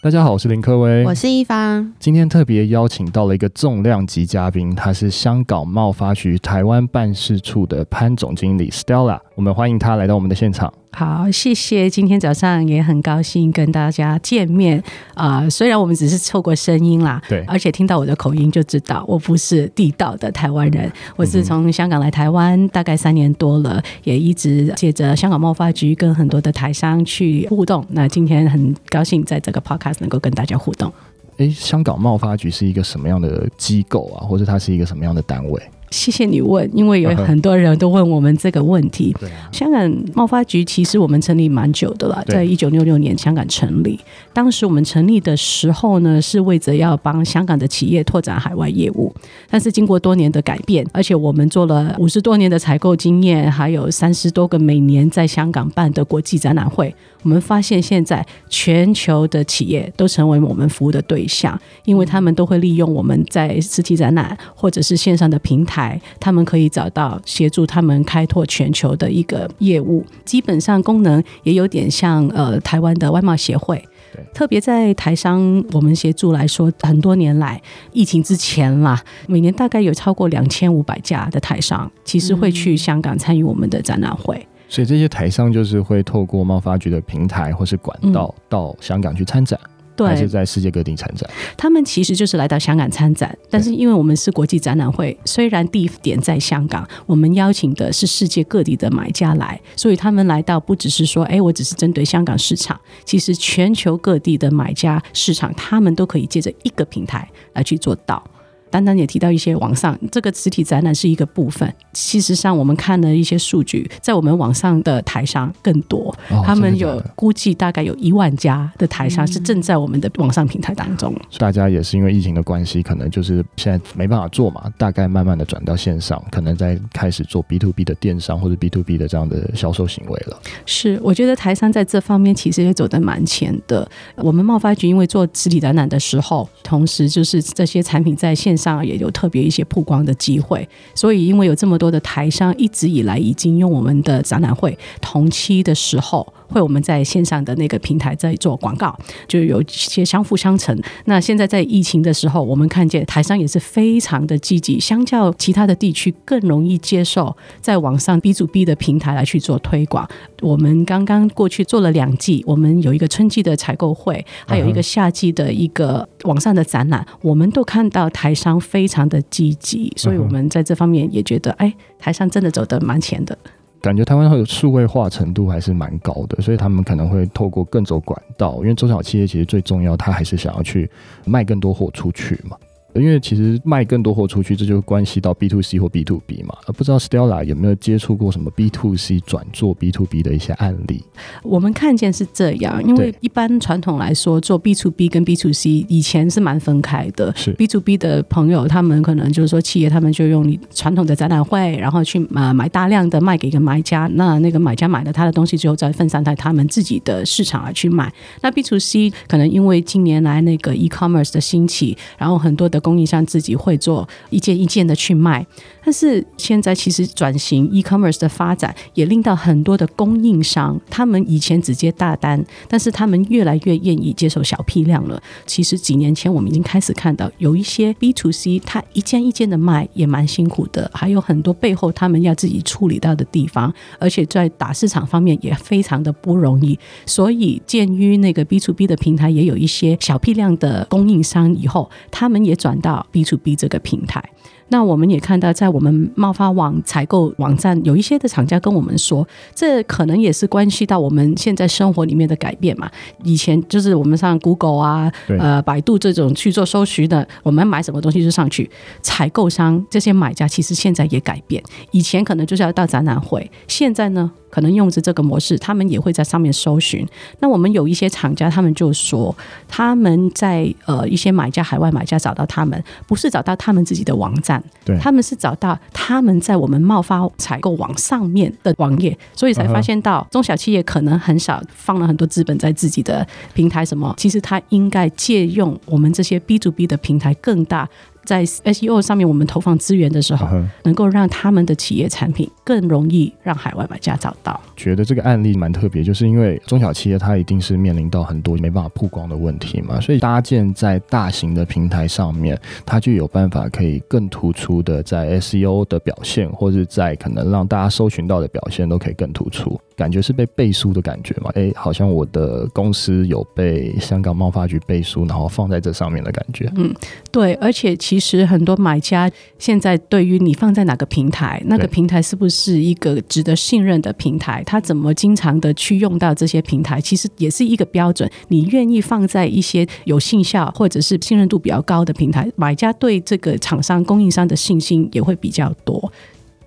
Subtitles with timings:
[0.00, 1.92] 大家好，我是林科威，我是一方。
[1.98, 10.72] 今天特别邀请到了一个重量级嘉宾，他是香港贸发局台湾办事处的潘总经理 Stella，我们欢迎他来到我们的现场。
[10.90, 11.88] 好，谢谢。
[11.88, 14.82] 今天早上也很高兴跟大家见面
[15.14, 15.50] 啊、呃！
[15.50, 20.90] 虽然我们只是透过声音啦，对，而且听到我的口音就知道我不是地道的台湾人。
[21.14, 27.84] 我是从香港来台湾大概三年多了，也一直借着香港贸发局跟很多的台商去互动。
[27.90, 30.92] 那今天很高兴在这个 podcast 能够跟大家互动。
[31.36, 34.26] 诶，香港贸发局是一个什么样的机构啊？
[34.26, 35.62] 或者它是一个什么样的单位？
[35.90, 39.14] 谢谢你问，因为有 很多人都问我们这个问题。
[39.18, 43.98] 对啊，香港贸发局其实我们成立蛮久的了，在一九六六年香港成立。
[44.32, 49.12] 当时我们成立的时候呢，是为着要帮香港的企业拓展海外业务。
[49.50, 65.77] 但是经过多年的改变，而且我们做了五十多年的采购经验，还有三十多个每年在香港办的国际展览会，我们发现现在全球的企业都成为我们服务的对象，因为他们都会利用我们在实体展览或者是线上的平台。
[66.18, 73.82] 他们可以找到协助他们开拓全球的一个业务，基本上功能也有点像呃台湾的外贸协会。
[74.12, 77.60] 对，特别在台商我们协助来说，很多年来
[77.92, 84.46] 疫情之前啦，每年大概有超过两千五百家的台商，其实会去香港参与我们的展览会。
[84.70, 89.58] 所以这些台商就是会透过贸发局的平台或是管道到香港去参展。
[89.60, 91.28] 对，还是在世界各地参展。
[91.56, 108.22] 他们其实就是来到香港参展，但是因为我们是国际展览会，虽然地点在香港，我们邀请的是世界各地的买家来，所以他们来到不只是说，哎，我只是针对香港市场，其实全球各地的买家市场，他们都可以借着一个平台来去做到。
[108.70, 121.12] 单单也提到一些网上这个实体展览是一个部分，其实上我们看了一些数据，在我们网上的台商更多，哦、他们有估计大概有一万家的台商是正在我们的网上平台当中。
[121.14, 130.38] 嗯、大家也是因为疫情的关系，可能就是现在没办法做嘛，大概慢慢的转到线上，可能在开始做 B to B 的电商或者 B to B 的这样的销售行为了。
[130.66, 133.88] 是，我觉得台商在这方面其实也走得蛮前的。
[134.16, 138.57] 我们贸发局因为做实体展览的时候，同时就是这些产品在线。
[138.58, 146.34] 上也有特别一些曝光的机会，所以因为有这么多的台商一直以来已经用我们的展览会同期的时候。
[146.48, 150.76] 会我们在线上的那个平台在做广告，就有一些相辅相成。
[151.04, 160.08] 那现在在疫情的时候，我们看见台商也是非常的积极，相较其他的地区更容易接受在网上 B to B 的平台来去做推广。
[160.40, 173.36] 我们刚刚过去做了两季，我们有一个春季的采购会，还有一个夏季的一个网上的展览，我们都看到台商非常的积极，所以我们在这方面也觉得，哎，台商真的走得蛮前的。
[173.80, 180.90] 感觉台湾会有数位化程度还是蛮高的，所以他们可能会透过更走管道，因为中小企业其实最重要，他还是想要去
[181.24, 182.56] 卖更多货出去嘛。
[182.94, 186.56] 因为其实卖更多货出去，这就关系到 B to C 或 B to B 嘛。
[186.76, 191.02] 不知道 Stella 有没有接触过什么 B to C 转做 B to B 的一些案例？
[191.42, 197.32] 我们看见是这样，因为一般传统来说，做 B to B 跟 B to C 以前是蛮分开的。
[197.36, 208.12] 是 B to B 的朋友，他们可能就是说企业，他们就用你传统的展览会，然后去买买大量的卖给一个买家，那那个买家买了他的东西之后，再分散在他们自己的市场而去卖。
[208.40, 215.46] 那 B to C 可能因为近年来那个 e-commerce 的兴起，然后很多的供应商自己会做一件一件的去卖，
[215.88, 225.18] 但是现在其实转型 e-commerce 的发展，也令到很多的供应商，他们以前只接大单，但是他们越来越愿意接受小批量了。
[225.46, 236.78] 其实几年前我们已经开始看到，有一些 B to C，他一件一件的卖也蛮辛苦的，还有很多背后他们要自己处理到的地方，而且在打市场方面也非常的不容易。
[237.06, 243.06] 所以鉴于那个 B to B 的平台也有一些小批量的供应商以后，他们也转到。
[243.10, 244.22] B to B 这个平台，
[244.68, 252.90] 那我们也看到，在我们贸发网采购网站，有一些的厂家跟我们说，这可能也是关系到我们现在生活里面的改变嘛。
[253.24, 258.70] 以前就是我们上 Google 啊，呃，百度这种去做搜寻的，我们买什么东西就上去。
[259.02, 264.30] 采购商这些买家其实现在也改变，以前可能就是要到展览会，现在呢？
[264.50, 267.06] 可能用着这个模式，他们也会在上面搜寻。
[267.38, 269.36] 那我们有一些厂家，他们就说
[269.68, 287.88] 他们在呃一些买家海外买家找到他们，不是找到他们自己的网站，对，他们是找到他们在我们贸发采购网上面的网页，所以才发现到中小企业可能很少放了很多资本在自己的平台，什么其实他应该借用我们这些 B to B 的平台更大。
[288.28, 290.46] 在 SEO 上面我们投放资源的时候，
[290.82, 294.60] 能够让他们的企业产品更容易让海外买家找到。
[294.76, 309.80] 觉得这个案例蛮特别，就是因为中小企业它一定是面临到很多没办法曝光的问题嘛，所以搭建在大型的平台上面，它就有办法可以更突出的在 SEO 的表现，或者在可能让大家搜寻到的表现都可以更突出。
[309.98, 311.50] 感觉是被背书的感觉嘛？
[311.56, 316.70] 哎，好像我的公司有被香港贸发局背书，然后放在这上面的感觉。
[316.76, 316.94] 嗯，
[317.32, 317.54] 对。
[317.54, 319.28] 而且其实很多买家
[319.58, 328.30] 现在对于你放在哪个平台，那个平台是不是一个值得信任的平台，他怎么经常的去用到这些平台，其实也是一个标准。
[328.46, 336.12] 你愿意放在一些有信效或者是信任度比较高的平台，买家对这个厂商、供应商的信心也会比较多。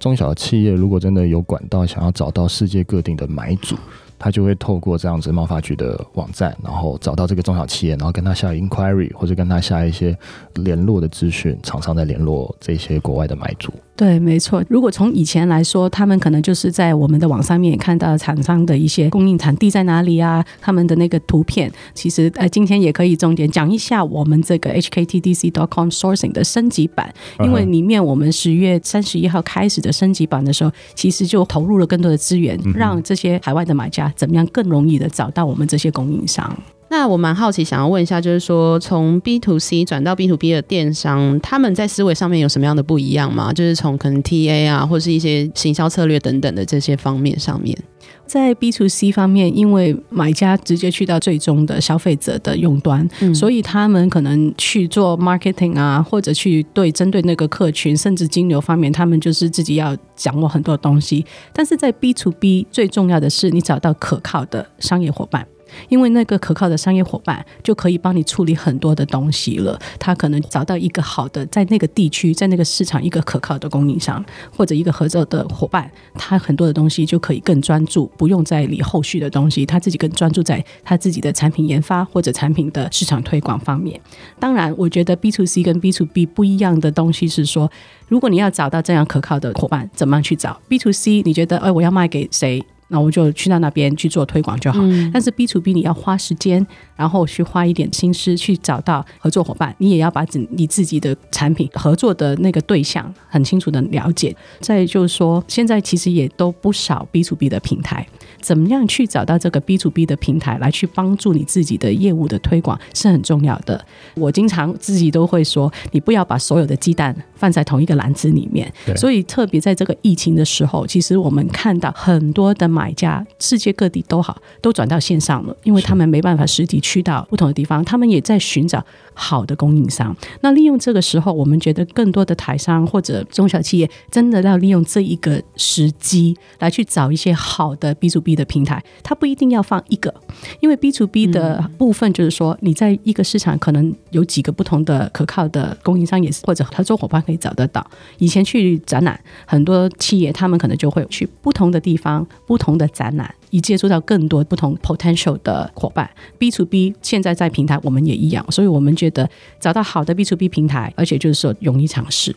[0.01, 3.77] 中小企业如果真的有管道，想要找到世界各地的买主，
[4.18, 10.18] 他就会透过这样子贸发局的网站，然后找到这个中小企业，然后跟他下 inquiry 或者跟他下一些
[10.56, 13.71] 联络的资讯，厂商在联络这些国外的买主。
[14.01, 14.65] 对，没错。
[14.68, 21.71] 如果从以前来说，他们可能就是在我们的网上面看到厂商的一些供应产地在哪里啊，他们的那个图片。
[21.94, 36.51] 其实，呃，今天也可以重点讲一下我们这个 hktdc.com sourcing 的升级版，因为里面我们十月三十一号开始的升级版的时候，其实就投入了更多的资源，让这些海外的买家怎么样更容易的找到我们这些供应商。
[36.91, 43.53] 那我蛮好奇，想要问一下，就是说从 B to C 转到 B to B 的电商，他们在思维上面有什么样的不一样吗？
[43.53, 47.77] 就是从可能 TA 啊，或是一些行销策略等等的这些方面上面，
[48.25, 61.25] 在 B to C 方面，因为买家直接去到最终的消费者的用端，嗯，所以他们可能去做 marketing 啊，或者去对针对那个客群，甚至金流方面，他们就是自己要掌握很多东西。
[61.53, 65.47] 但是在 B to B 最重要的是，你找到可靠的商业伙伴。
[65.89, 69.79] 因为那个可靠的商业伙伴就可以帮你处理很多的东西了。
[70.00, 74.23] 他可能找到一个好的，在那个地区，在那个市场一个可靠的供应商
[74.56, 84.00] 或者一个合作的伙伴，他很多的东西就可以更专注，不用再理后续的东西，他自己更专注在他自己的产品研发或者产品的市场推广方面。
[84.39, 87.71] 当然，我觉得 B to C 跟 B to B 不一样的东西是说，
[88.07, 92.63] 如果你要找到这样可靠的伙伴，怎么样去找？B to C，你觉得，哎，我要卖给谁？
[92.91, 94.79] 那我就去到那边去做推广就好。
[94.83, 95.09] 嗯。
[95.13, 96.65] 但是 B to B 你要花时间，
[96.95, 104.35] 然后去花一点心思去找到合作伙伴，你也要把自你自己的产品合作的那个对象很清楚的了解。
[104.59, 108.05] 再就是说，现在其实也都不少 B to B 的平台。
[108.41, 113.83] 怎么样去找到这个 B to B 的平台来去帮助你自己的业务的推广是很重要的。
[114.15, 118.71] 我经常自己都会说，你不要把所有的鸡蛋放在同一个篮子里面。
[118.95, 128.83] 所以特别在这个疫情的时候，其实我们看到很多的买家，世界各地都好，都转到线上了，因为他们没办法实体去到不同的地方，他们也在寻找
[129.13, 130.15] 好的供应商。
[130.41, 138.31] 那利用这个时候，我们觉得更多的台商或者中小企业真的要利用这一个时机来去找一些好的 B to B。
[138.31, 140.13] 的平台，它不一定要放一个，
[140.61, 147.86] 因为 B to B 的部分就是说，你在一个市场可能有几个不同的可靠的供应商，也是或者合作伙伴可以找得到。
[148.18, 156.10] 以前去展览，很多企业他们可能就会去不同的地方、不同的展览，以接触到更多不同 potential 的伙伴。
[156.38, 159.30] B to B 现在在平台，我们也一样，所以我们觉得
[159.60, 162.36] 找到好的 B to B 平台，而且就是说容易尝试。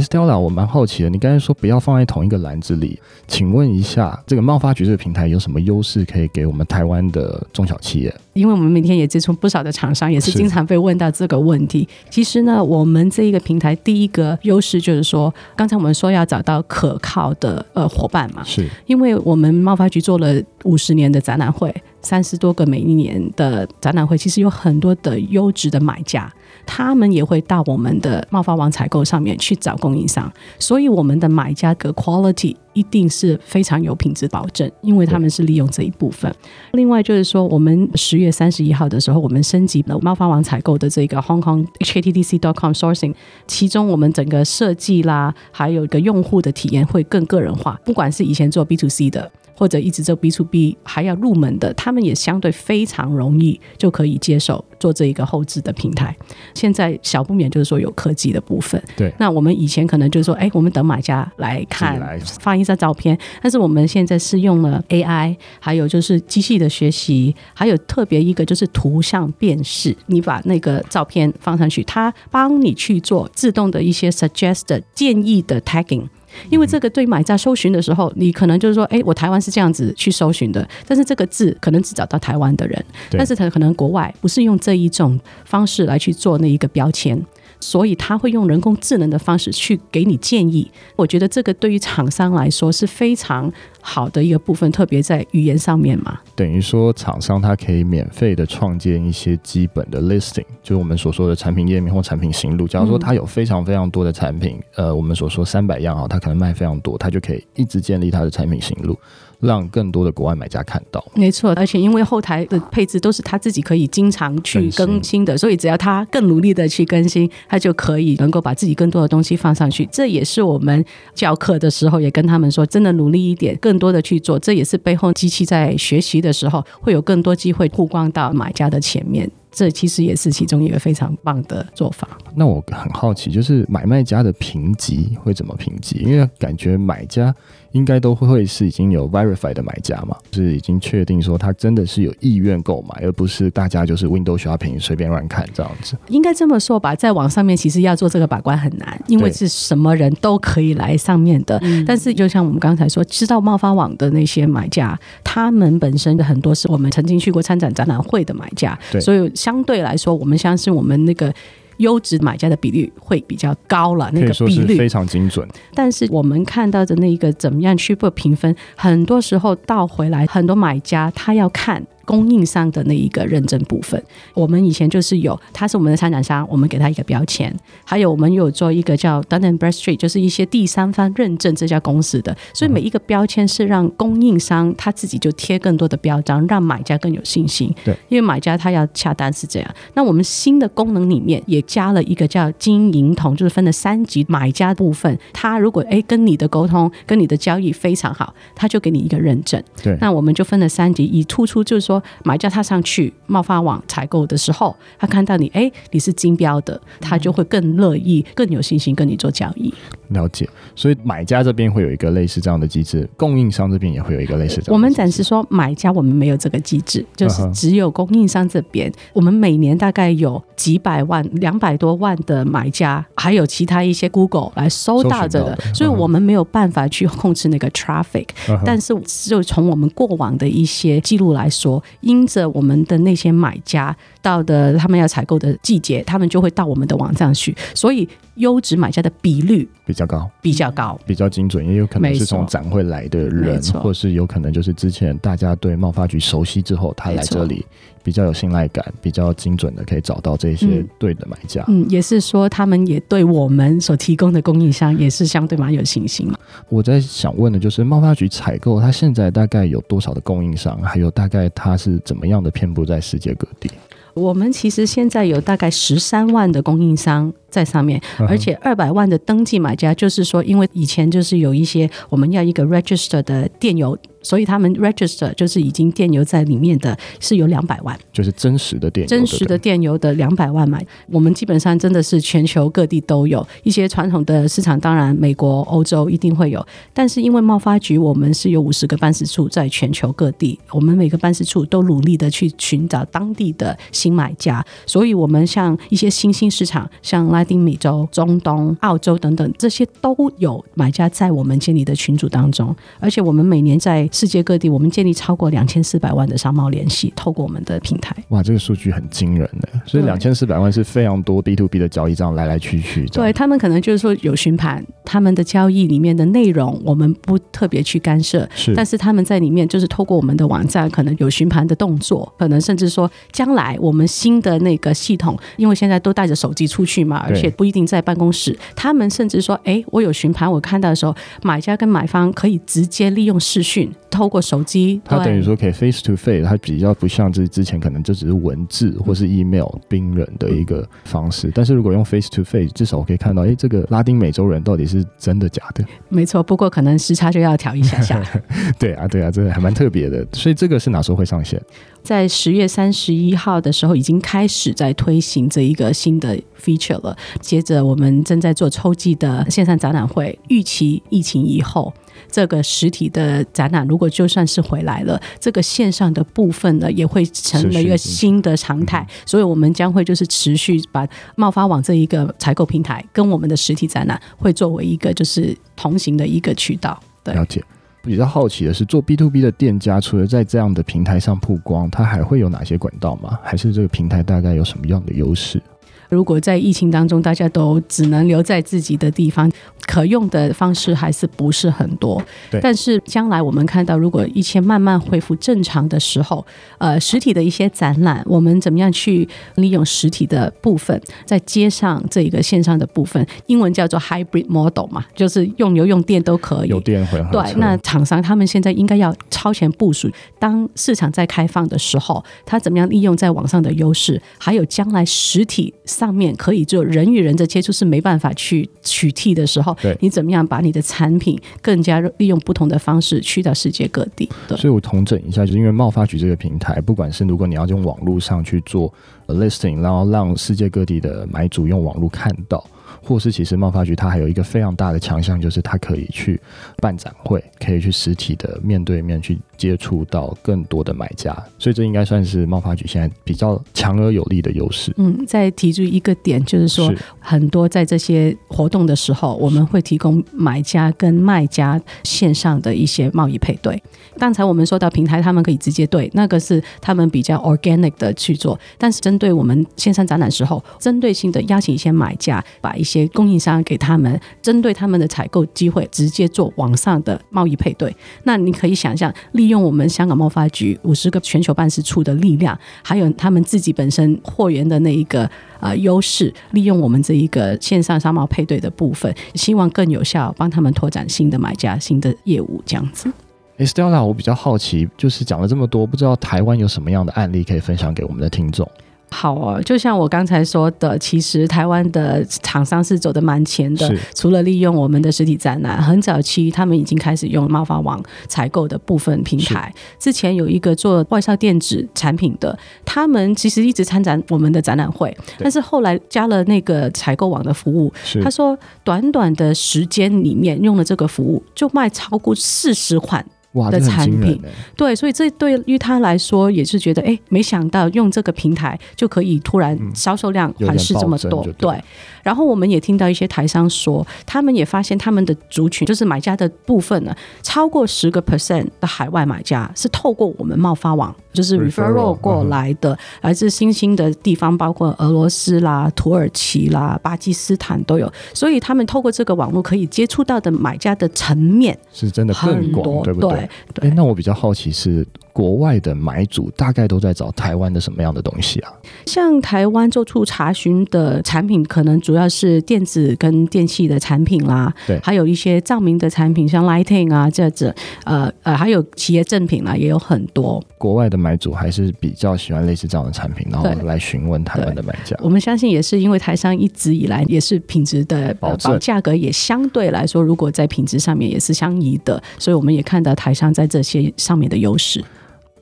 [0.00, 8.14] Stella，我蛮好奇的，你刚才说不要放在同一个篮子里，请问一下，这个贸发局这个平台有什么优势可以给我们台湾的中小企业？
[8.34, 11.88] 因为我们每天也接触不少的厂商，也是经常被问到这个问题。
[12.10, 26.30] 其实呢，我们这一个平台第一个优势就是说，刚才我们说要找到可靠的呃伙伴嘛，是因为我们贸发局做了五十年的展览会，三十多个每一年的展览会，其实有很多的优质的买家。
[26.66, 36.30] 他们也会到我们的贸发网采购上面去找供应商，所以我们的买家的 quality 一定是非常有品质保证，因为他们是利用这一部分。
[36.72, 43.14] 另外就是说，我们十月三十一号的时候，我们升级了贸发网采购的这个 Hong Kong HKTDC.com sourcing，
[43.46, 49.30] 其中我们整个设计啦，还有一个用户的体验会更个人化，不管是以前做 B to C 的。
[49.56, 56.14] 或者一直做 B to B 还要入门的，他们也相对非常容易就可以接受做这一个后置的平台。
[56.54, 59.12] 现在小不免就是说有科技的部分，对。
[59.18, 61.98] 那我们以前可能就是说，哎，我们等买家来看，
[62.40, 63.18] 放一张照片。
[63.40, 69.96] 但是我们现在是用了 AI，还有就是机器的学习，还有特别一个就是图像辨识。
[70.06, 76.06] 你把那个照片放上去，它帮你去做自动的一些 suggest 建议的 tagging。
[76.50, 87.20] 因为这个对买家搜寻的时候，你可能就是说，哎，我台湾是这样子去搜寻的，但是这个字可能只找到台湾的人，但是他可能国外不是用这一种方式来去做那一个标签。
[87.58, 90.70] 所以他会用人工智能的方式去给你建议。
[90.94, 93.50] 我觉得这个对于厂商来说是非常
[93.88, 96.18] 好的一个部分，特别在语言上面嘛。
[96.34, 102.66] 等于说，厂商他可以免费的创建一些基本的 listing，就是我们所说的产品页面或产品行录。
[102.66, 108.98] 假如说他有非常非常多的产品，呃，我们所说三百样啊，他可能卖非常多，他就可以一直建立他的产品行录。
[109.38, 119.86] 让更多的国外买家看到，没错，而且因为后台的配置都是他自己可以经常去更新的，所以只要他更努力的去更新，他就可以能够把自己更多的东西放上去。
[119.92, 120.82] 这也是我们
[121.14, 124.38] 教课的时候也跟他们说，真的努力一点，更多的去做。
[124.38, 129.30] 这也是背后机器在学习的时候会有更多机会曝光到买家的前面。
[129.50, 132.06] 这其实也是其中一个非常棒的做法。
[132.34, 136.00] 那我很好奇，就是买卖家的评级会怎么评级？
[136.00, 137.34] 因为感觉买家
[137.76, 145.96] 应该都会是已经有 verified 的买家嘛，就是已经确定说他真的是有意愿购买，而不是大家就是 window shopping 随便乱看这样子。
[146.08, 151.60] 应该这么说吧，在网上面其实要做这个把关很难，因为是什么人都可以来上面的。
[151.86, 159.30] 但是就像我们刚才说，知道贸发网的那些买家，他们本身的很多是我们曾经去过参展展览会的买家，对，所以。
[159.34, 161.32] 相对来说，我们相信我们那个
[161.78, 165.46] 优质买家的比率会比较高了，那个比率非常精准。
[165.74, 171.84] 但是我们看到的那个怎么样去不评分，很多时候倒回来，很多买家他要看。
[172.06, 187.74] 供应商的那一个认证部分，我们以前就是有，他是我们的参展商，我们给他一个标签，还有我们有做一个叫 Dun & Bradstreet，就是一些第三方认证这家公司的，所以每一个标签是让供应商他自己就贴更多的标章，让买家更有信心。
[187.84, 189.74] 对，因为买家他要下单是这样。
[189.94, 199.60] 那我们新的功能里面也加了一个叫金银铜，就是分了三级买家部分，他如果哎跟你的沟通跟你的交易非常好，他就给你一个认证。
[199.82, 201.95] 对，那我们就分了三级，以突出就是说。
[202.24, 209.72] 买家他上去贸发网采购的时候，他看到你，哎，你是金标的，他就会更乐意、更有信心跟你做交易。
[210.10, 214.72] 了解，所以买家这边会有一个类似这样的机制，供应商这边也会有一个类似这样。
[214.72, 218.90] 我们暂时说买家，我们没有这个机制，就是只有供应商这边。
[219.12, 228.28] 我们每年大概有几百万、两百多万的买家，还有其他一些 Google 来收到这个，所以我们没有办法去控制那个 traffic。
[228.64, 228.94] 但是
[229.28, 238.08] 就从我们过往的一些记录来说，因着我们的那些买家到的他们要采购的季节，他们就会到我们的网站去，所以。
[238.36, 247.64] 优质买家的比率比较高，比较高，比较精准，也有可能是从展会来的人，或是有可能就是之前大家对贸发局熟悉之后，他来这里
[248.06, 251.64] 比较有信赖感，比较精准的可以找到这些对的买家。
[251.66, 256.38] 嗯，也是说他们也对我们所提供的供应商也是相对蛮有信心嘛。
[256.68, 260.80] 我在想问的就是贸发局采购，它现在大概有多少的供应商？
[260.82, 263.68] 还有大概它是怎么样的遍布在世界各地？
[264.16, 273.96] 我们其实现在有大概十三万的供应商在上面，而且二百万的登记买家，就是说，因为以前就是有一些我们要一个 register 的电邮。
[274.22, 280.84] 所以他们 register 就是已经电邮在里面的是有两百万，就是真实的电邮，真实的电邮的两百万买。
[281.12, 286.66] 我们基本上真的是全球各地都有一些传统的市场，当然美国、欧洲一定会有。
[286.92, 294.64] 但是因为贸发局，我们是有五十个办事处在全球各地，我们每个办事处都努力的去寻找当地的新买家。
[294.86, 302.74] 所以，我们像一些新兴市场，像拉丁美洲、中东、澳洲等等，这些都有买家在我们建立的群组当中。
[303.00, 308.14] 而且，我们每年在世界各地，我们建立超过两千四百万的商贸联系，透过我们的平台。
[308.28, 313.06] 哇，这个数据很惊人的，所以两千四百万是非常多 B to B 的交易，这样来来去去。
[313.06, 333.88] 对，他们可能就是说有询盘，他们的交易里面的内容我们不特别去干涉，是，但是他们在里面就是透过我们的网站，可能有询盘的动作，可能甚至说将来我们新的那个系统，因为现在都带着手机出去嘛，而且不一定在办公室，他们甚至说，哎，我有询盘，我看到的时候，买家跟买方可以直接利用视讯。
[334.08, 341.52] 透过手机，他等于说可以 face to face，它比较不像这之前可能就只是文字或是 email 冰冷的一个方式。
[341.54, 345.84] 但是如果用 face to face，至少我可以看到，哎，这个拉丁美洲人到底是真的假的？
[346.08, 348.22] 没错，不过可能时差就要调一下下。
[348.78, 350.26] 对啊，对啊，这个还蛮特别的。
[350.32, 351.60] 所以这个是哪时候会上线？
[352.06, 357.16] 在十月三十一号的时候，已经开始在推行这一个新的 feature 了。
[357.40, 361.92] 接着我们正在做秋季的线上展览会，预期疫情以后。
[362.30, 369.04] 这个实体的展览，如果就算是回来了，这个线上的部分呢，也会成为一个新的常态。
[369.24, 377.00] 所以，我们将会就是持续把贸发网这一个采购平台跟我们的实体展览，会作为一个就是同行的一个渠道。
[377.24, 377.62] 对，了解。
[378.06, 383.38] 比较好奇的是，做 B to B 的店家，除了在这样的平台上曝光，它还会有哪些管道吗？
[383.42, 385.60] 还是这个平台大概有什么样的优势？
[386.08, 389.50] 如果在疫情当中，大家都只能留在自己的地方，
[389.86, 392.22] 可用的方式还是不是很多。
[392.50, 392.60] 对。
[392.60, 396.44] 但是将来我们看到，如果一切慢慢恢复正常的时候，
[396.78, 406.68] 呃，实体的一些展览，我们怎么样去利用实体的部分，在接上这一个线上的部分，英文叫做 hybrid model 嘛，就是用油用电都可以。
[406.68, 407.42] 有电混合。
[407.42, 407.54] 对。
[407.54, 415.72] 那厂商他们现在应该要超前部署，当市场在开放的时候，他怎么样利用在网上的优势，还有将来实体。
[415.96, 424.28] 上面可以做人与人的接触是没办法去取替的时候，对，你怎么样把你的产品更加利用不同的方式去到世界各地？
[424.46, 428.92] 对，所以我统整一下，就是因为贸发局这个平台，不管是如果你要用网络上去做
[429.28, 432.62] listing，然后让世界各地的买主用网络看到。
[433.02, 436.40] 或是其实贸发局它还有一个非常大的强项，就是它可以去
[436.78, 444.92] 办展会，可以去实体的面对面去接触到更多的买家，所以这应该算是贸发局现在比较强而有力的优势。
[444.96, 453.80] 嗯，再提出一个点，就是说很多在这些活动的时候，我们会提供买家跟卖家线上的一些贸易配对。
[454.18, 467.94] 刚才我们说到平台，他们可以直接对，那个是他们比较 organic 的去做，但是针对我们线上展览时候，针对性的邀请一些买家，把一些些供应商给他们针对他们的采购机会，直接做网上的贸易配对。
[468.24, 475.28] 那你可以想象，利用我们香港贸发局五十个全球办事处的力量，还有他们自己本身货源的那一个
[475.60, 483.10] 呃优势，利用我们这一个线上商贸配对的部分，希望更有效帮他们拓展新的买家、新的业务这样子。
[483.58, 488.70] Stella，我比较好奇，就是讲了这么多，不知道台湾有什么样的案例可以分享给我们的听众？
[489.08, 493.94] 好哦，就像我刚才说的，其实台湾的厂商是走的蛮前的。
[494.14, 499.72] 除了利用我们的实体展览，很早期他们已经开始用贸发网采购的部分平台。
[499.98, 507.92] 之前有一个做外销电子产品的，他们其实一直参展我们的展览会，但是后来加了那个采购网的服务。
[508.22, 513.24] 他说，短短的时间里面用了这个服务，就卖超过四十款。
[513.70, 514.40] 的产品，
[514.76, 521.84] 对，所以这对于他来说也是觉得，哎，没想到用这个平台就可以突然销售量还是这么多，对，对。
[522.22, 538.12] 然后我们也听到一些台商说，他们也发现他们的族群，就是买家的部分呢，超过十个 percent 的海外买家是透过我们贸发网，就是 referral 过来的，来自新兴的地方，包括俄罗斯啦、土耳其啦、巴基斯坦都有。
[538.34, 543.45] 所以他们透过这个网络可以接触到的买家的层面是真的更广，对不对？
[543.74, 548.72] 对，那我比较好奇是国外的买主大概都在找台湾的什么样的东西啊？
[549.06, 560.62] 像台湾做出查询的产品，可能主要是电子跟电器的产品啦，对，还有一些照明的产品，像 lighting 啊这样子，呃呃，还有企业赠品啦，也有很多。
[560.78, 565.16] 国外的买主还是比较喜欢类似这样的产品，然后来询问台湾的买家。
[565.20, 575.04] 我们相信也是因为台商一直以来也是品质的保证，价格也相对来说，如果在品质上面也是相宜的，所以我们也看到台商在这些上面的优势。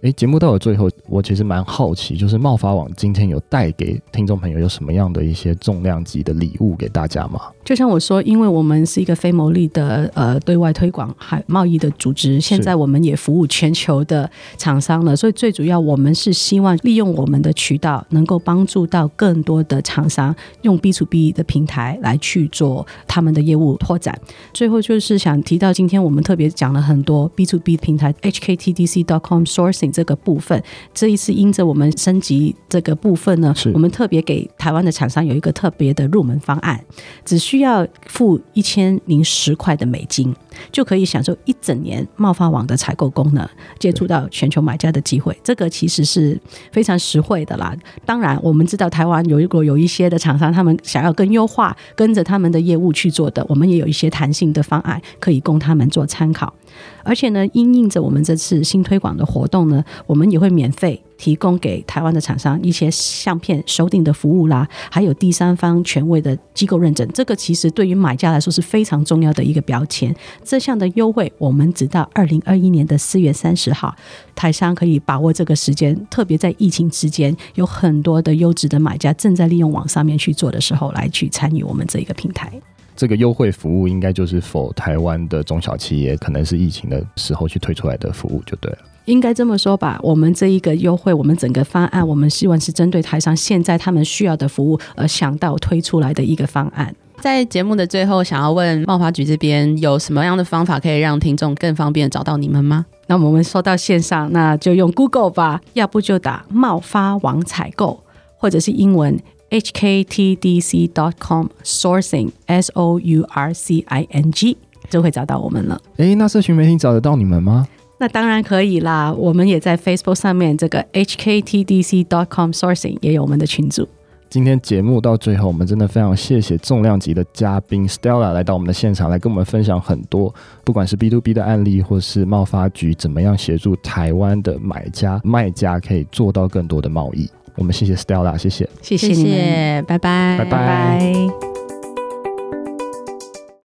[0.03, 7.40] 诶，节目到了最后，我其实蛮好奇，就是贸发网今天有带给听众朋友有什么样的一些重量级的礼物给大家吗？
[7.64, 24.19] 就像我说，因为我们是一个非牟利的呃对外推广海贸易的组织，现在我们也服务全球的厂商了，所以最主要我们是希望利用我们的渠道，能够帮助到更多的厂商用 B to B 的平台来去做他们的业务拓展。
[24.53, 29.95] 最后就是想提到，今天我们特别讲了很多 B to B 平台 HKTDC.com Sourcing。
[29.95, 30.61] 这个部分，
[30.95, 36.83] 这一次因着我们升级这个部分呢，我们特别给台湾的厂商有一个特别的入门方案，
[37.25, 40.35] 只需要付一千零十块的美金，
[40.71, 43.47] 就可以享受一整年贸发网的采购功能，
[43.79, 45.37] 接触到全球买家的机会。
[45.43, 47.77] 这个其实是非常实惠的啦。
[48.07, 56.55] 当然，我们知道台湾有一个有一些的厂商，他们想要更优化，跟着他们的业务去做的，我们也有一些弹性的方案可以供他们做参考。
[57.05, 67.09] 而且呢，因应着我们这次新推广的活动呢，我们也会免费提供给台湾的厂商一些相片收订的服务啦，还有第三方权威的机构认证。
[67.12, 70.14] 这个其实对于买家来说是非常重要的一个标签。
[70.43, 73.95] 这项的优惠，我们直到二零二一年的四月三十号，
[74.35, 75.95] 台商可以把握这个时间。
[76.11, 82.53] 特别在疫情之间，有很多的优质的买家正在利用网上面去做的时候，来去参与我们这一个平台。
[82.97, 88.79] 这个优惠服务应该就是 for 台湾的中小企业，可能是疫情的时候去推出来的服务就对了。
[89.07, 96.95] 应该这么说吧，我们这一个优惠，我们整个方案，我们希望是针对台商现在他们需要的服务而想到推出来的一个方案。
[97.21, 102.87] 在节目的最后，想要问贸发局这边有什么样的方法可以让听众更方便找到你们吗？
[103.07, 108.03] 那我们说到线上，那就用 Google 吧，要不就打贸发网采购，
[108.37, 109.19] 或者是英文。
[109.51, 114.57] hktdc.com sourcing s o u r c i n g
[114.91, 115.81] 就会找到我们了。
[115.97, 117.67] 诶，那社群媒体找得到你们吗？
[117.99, 123.89] 那当然可以啦，我们也在 Facebook 上面，这个 hktdc.com sourcing 也有我们的群组。
[124.29, 137.31] 今天节目到最后，我们真的非常谢谢重量级的嘉宾 Stella 来到我们的现场，来跟我们分享很多，不管是 B to B 的案例，或是贸发局怎么样协助台湾的买家、卖家可以做到更多的贸易。
[137.57, 141.54] 我们谢谢 Stella，谢谢，谢谢你，拜拜，拜拜。